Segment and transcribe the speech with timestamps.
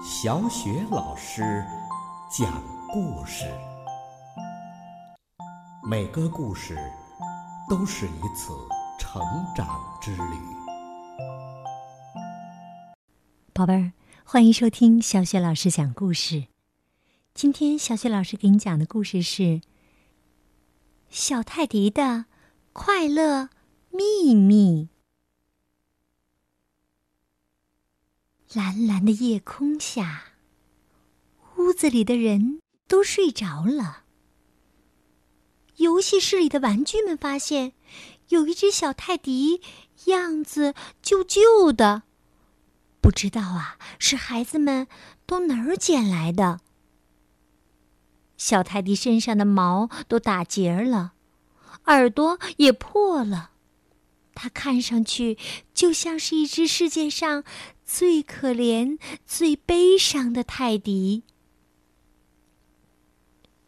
[0.00, 1.42] 小雪老师
[2.30, 3.44] 讲故事，
[5.82, 6.78] 每个故事
[7.68, 8.52] 都是一次
[8.96, 9.20] 成
[9.56, 9.66] 长
[10.00, 10.38] 之旅。
[13.52, 13.92] 宝贝儿，
[14.22, 16.44] 欢迎收听小雪老师讲故事。
[17.34, 19.42] 今天小雪老师给你讲的故事是
[21.08, 22.26] 《小泰迪的
[22.72, 23.48] 快乐
[23.90, 24.90] 秘密》。
[28.54, 30.32] 蓝蓝的夜空下，
[31.56, 34.04] 屋子里的人都睡着了。
[35.76, 37.74] 游戏室里的玩具们发现，
[38.28, 39.60] 有一只小泰迪，
[40.06, 42.04] 样子旧旧的，
[43.02, 44.86] 不知道啊，是孩子们
[45.26, 46.60] 都哪儿捡来的。
[48.38, 51.12] 小泰迪身上的毛都打结了，
[51.84, 53.50] 耳朵也破了，
[54.34, 55.36] 它看上去
[55.74, 57.44] 就像是一只世界上。
[57.88, 61.22] 最可怜、最悲伤的泰迪，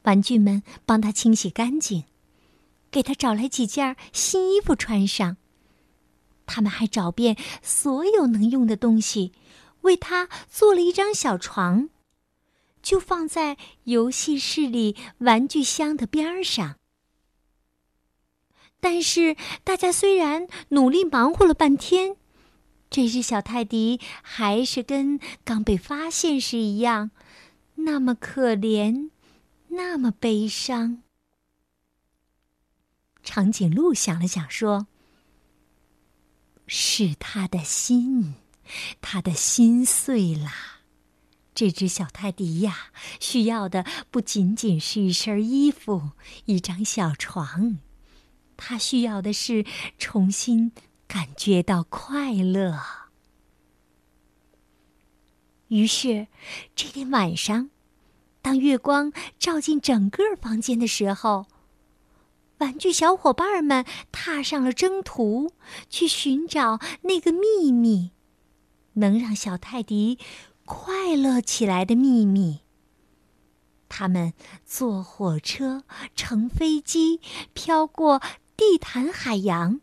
[0.03, 2.05] 玩具们帮他清洗干净，
[2.91, 5.39] 给他找来几件新衣服穿上。
[6.45, 9.33] 他们还找遍所有能用的东西，
[9.81, 11.89] 为他做了一张小床，
[12.83, 16.77] 就放在游戏室里玩具箱的边上。
[18.81, 19.34] 但是，
[19.65, 22.19] 大家虽然努力忙活了半天。
[22.91, 27.13] 这只小泰迪还是跟刚被发现时一样，
[27.77, 29.11] 那么可怜，
[29.69, 31.03] 那么悲伤。
[33.23, 34.89] 长颈鹿想了想，说
[36.67, 38.35] ：“是他的心，
[39.01, 40.51] 他的心碎了。
[41.55, 46.11] 这只小泰迪呀，需要的不仅仅是一身衣服、
[46.47, 47.79] 一张小床，
[48.57, 49.65] 他需要的是
[49.97, 50.73] 重新。”
[51.12, 52.78] 感觉到快乐。
[55.66, 56.28] 于是，
[56.77, 57.70] 这天晚上，
[58.41, 61.47] 当月光照进整个房间的时候，
[62.59, 65.50] 玩具小伙伴们踏上了征途，
[65.88, 68.12] 去寻找那个秘密，
[68.93, 70.16] 能让小泰迪
[70.65, 72.60] 快乐起来的秘密。
[73.88, 74.32] 他们
[74.65, 75.82] 坐火车，
[76.15, 77.20] 乘飞机，
[77.53, 78.22] 飘过
[78.56, 79.81] 地毯海洋。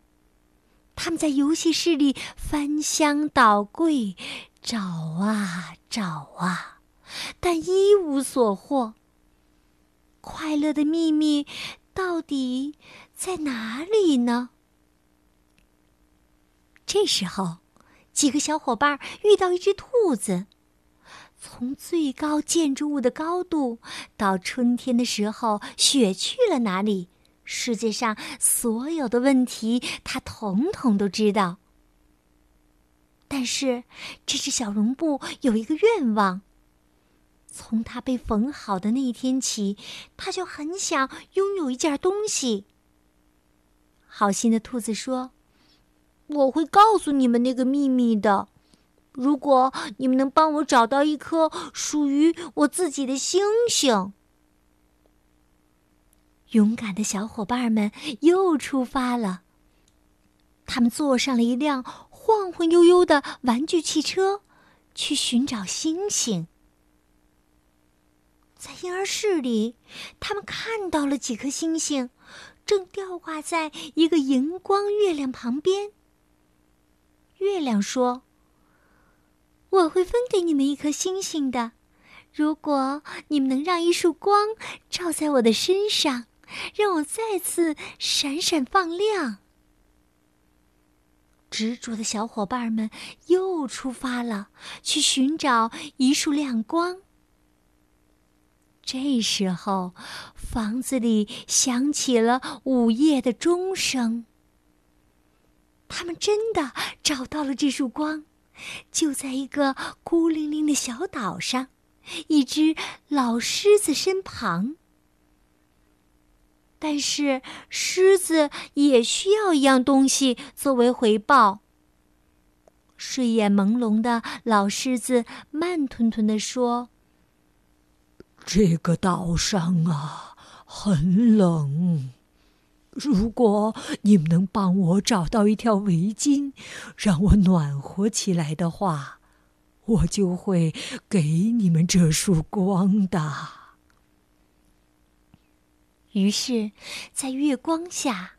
[1.00, 4.16] 他们在游戏室里翻箱倒柜，
[4.60, 6.80] 找啊找啊，
[7.38, 8.94] 但一无所获。
[10.20, 11.46] 快乐的秘密
[11.94, 12.74] 到底
[13.14, 14.50] 在哪里呢？
[16.84, 17.58] 这时候，
[18.12, 20.46] 几个小伙伴遇到一只兔子，
[21.38, 23.78] 从最高建筑物的高度
[24.16, 27.08] 到春天的时候雪去了哪里？
[27.50, 31.56] 世界上所有的问题，他统统都知道。
[33.26, 33.84] 但是，
[34.26, 36.42] 这只小绒布有一个愿望。
[37.46, 39.78] 从它被缝好的那一天起，
[40.14, 42.66] 它就很想拥有一件东西。
[44.06, 45.30] 好心的兔子说
[46.28, 48.48] ：“我会告诉你们那个秘密的，
[49.12, 54.12] 如果你们能帮我找到一颗属于我自己的星星。”
[56.50, 59.42] 勇敢的小伙伴们又出发了。
[60.66, 64.42] 他们坐上了一辆晃晃悠悠的玩具汽车，
[64.94, 66.46] 去寻找星星。
[68.56, 69.76] 在婴儿室里，
[70.20, 72.10] 他们看到了几颗星星，
[72.66, 75.92] 正吊挂在一个荧光月亮旁边。
[77.38, 78.22] 月亮说
[79.70, 81.72] ：“我会分给你们一颗星星的，
[82.32, 84.48] 如果你们能让一束光
[84.90, 86.26] 照在我的身上。”
[86.74, 89.38] 让我再次闪闪放亮。
[91.50, 92.90] 执着的小伙伴们
[93.26, 94.48] 又出发了，
[94.82, 96.98] 去寻找一束亮光。
[98.82, 99.94] 这时候，
[100.34, 104.24] 房子里响起了午夜的钟声。
[105.88, 106.72] 他们真的
[107.02, 108.24] 找到了这束光，
[108.90, 111.68] 就在一个孤零零的小岛上，
[112.28, 112.74] 一只
[113.08, 114.76] 老狮子身旁。
[116.78, 121.60] 但是狮子也需要一样东西作为回报。
[122.96, 126.88] 睡眼朦胧的老狮子慢吞吞地说
[128.44, 132.10] ：“这个岛上啊，很冷。
[132.90, 136.52] 如果你们能帮我找到一条围巾，
[136.96, 139.20] 让我暖和起来的话，
[139.84, 140.74] 我就会
[141.08, 141.22] 给
[141.52, 143.57] 你们这束光的。”
[146.12, 146.72] 于是，
[147.12, 148.32] 在月光下，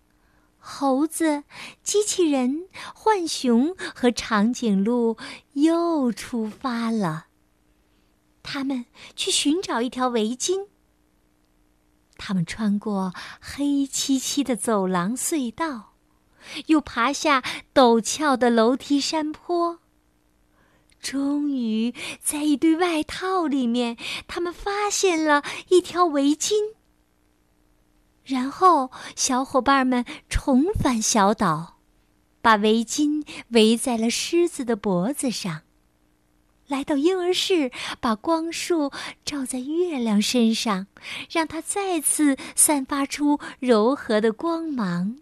[0.57, 1.44] 猴子、
[1.83, 5.18] 机器人、浣熊和长颈鹿
[5.54, 7.27] 又出发了。
[8.42, 8.86] 他们
[9.16, 10.68] 去寻找一条围巾。
[12.18, 15.94] 他们穿过黑漆漆的走廊隧道，
[16.66, 17.44] 又爬下
[17.74, 19.80] 陡峭的楼梯山坡。
[21.00, 23.95] 终于，在一堆外套里面，
[24.27, 26.56] 他们发现了一条围巾。
[28.30, 31.80] 然后，小伙伴们重返小岛，
[32.44, 35.62] 把围巾围在了狮子的脖子上。
[36.68, 38.92] 来到婴儿室，把光束
[39.26, 40.86] 照在月亮身上，
[41.31, 45.18] 让它再次散发出柔和的光芒。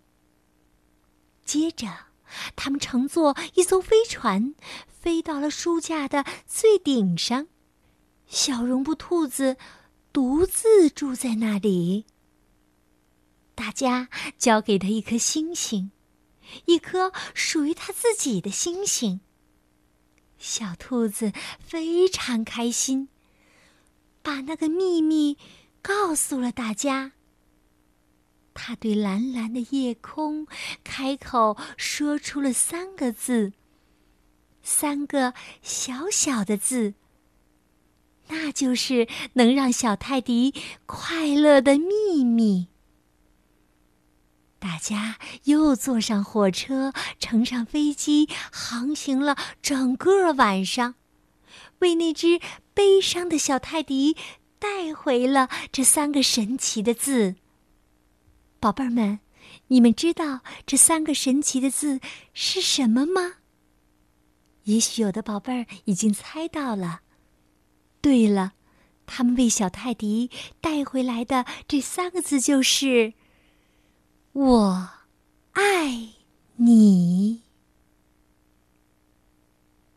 [1.46, 1.88] 接着，
[2.58, 4.54] 他们乘坐一艘飞船，
[4.86, 7.48] 飞到了书架的最顶上。
[8.28, 9.56] 小绒布兔子
[10.12, 12.04] 独自住在那里。
[13.58, 14.08] 大家
[14.38, 15.90] 交给他一颗星星，
[16.66, 19.20] 一颗属于他自己的星星。
[20.38, 23.10] 小兔子非常开心，
[24.22, 25.40] 把那个秘密
[25.82, 27.14] 告诉了大家。
[28.54, 30.46] 他对蓝蓝的夜空
[30.84, 33.54] 开口说出了三个字，
[34.62, 35.34] 三个
[35.64, 36.94] 小小的字，
[38.28, 40.54] 那就是能让小泰迪
[40.86, 42.68] 快乐的秘密。
[44.78, 50.94] 大家又坐上火车，乘上飞机，航行了整个晚上，
[51.80, 52.40] 为那只
[52.76, 54.16] 悲伤的小泰迪
[54.60, 57.38] 带回了这三个神奇的字。
[58.60, 59.20] 宝贝儿们，
[59.70, 62.00] 你们知道这三个神奇的字
[62.36, 63.38] 是什么吗？
[64.66, 67.00] 也许有的宝贝儿已经猜到了。
[68.00, 68.54] 对了，
[69.08, 70.30] 他们为小泰迪
[70.62, 73.14] 带回来的这三个字就是。
[74.38, 74.90] 我
[75.54, 76.10] 爱
[76.58, 77.42] 你，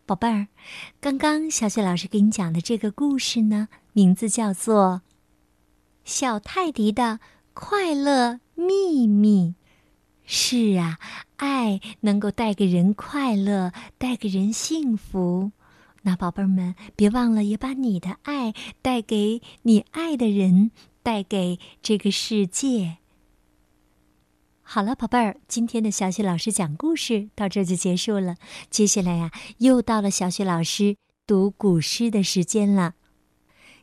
[0.07, 0.49] 宝贝儿。
[0.99, 5.03] 刚刚小雪老师给你讲的这个故事呢，名字叫做
[6.07, 7.21] 《小泰迪的
[7.53, 9.57] 快乐秘密》。
[10.25, 10.99] 是啊，
[11.37, 15.53] 爱能够带给人快乐，带给人幸福。
[16.01, 20.71] 那宝贝儿们，别忘了也把你的爱带给你爱的人，
[21.03, 23.00] 带给这个世界。
[24.73, 28.37] 好了，宝贝儿，今天的小雪老师讲故事到这就结束了。
[28.71, 30.97] 接下来呀，又到了小雪老师
[31.27, 32.95] 读古诗的时间了。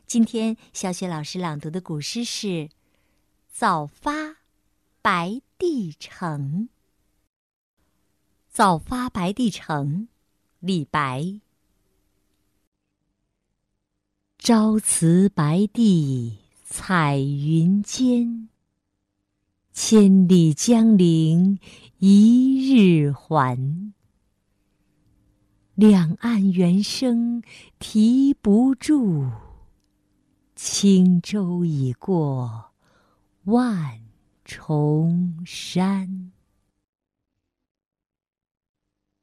[0.06, 2.46] 今天小雪老师朗读的古诗是
[3.52, 4.38] 《早发
[5.02, 6.68] 白帝城》。
[8.48, 10.08] 早发白帝城，
[10.58, 11.42] 李白。
[14.38, 18.48] 朝辞白帝彩云间。
[19.80, 21.60] 千里江陵
[21.98, 23.92] 一日还，
[25.76, 27.44] 两岸猿声
[27.78, 29.30] 啼不住，
[30.56, 32.72] 轻舟已过
[33.44, 34.00] 万
[34.44, 36.32] 重山。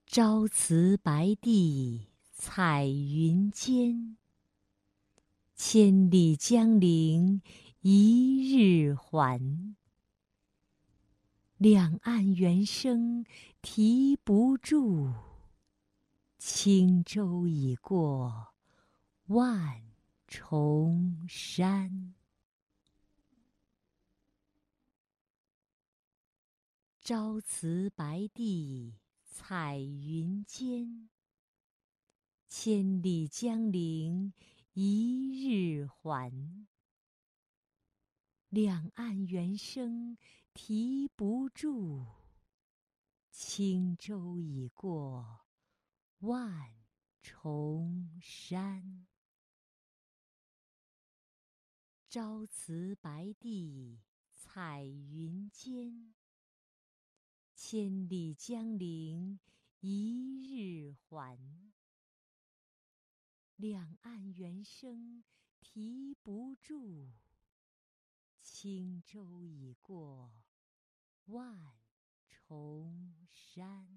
[0.07, 4.15] 朝辞白帝彩云间，
[5.53, 7.41] 千里江陵
[7.81, 9.41] 一日还。
[11.57, 13.25] 两岸猿声
[13.61, 15.13] 啼不住，
[16.37, 18.53] 轻舟已过
[19.27, 19.81] 万
[20.27, 22.13] 重山。
[26.99, 31.07] 朝辞白帝彩云间，
[32.49, 34.33] 千里江陵
[34.73, 36.54] 一日还。
[38.55, 40.17] 两岸猿声。
[40.53, 42.05] 啼不住，
[43.29, 45.41] 轻舟已过
[46.19, 46.73] 万
[47.21, 49.05] 重山。
[52.07, 53.99] 朝辞白帝
[54.33, 56.13] 彩云间，
[57.53, 59.37] 千里江陵
[59.81, 61.37] 一日还。
[63.57, 65.25] 两岸猿声
[65.59, 67.11] 啼不住。
[68.65, 70.31] 轻舟已过
[71.25, 71.55] 万
[72.27, 73.94] 重山。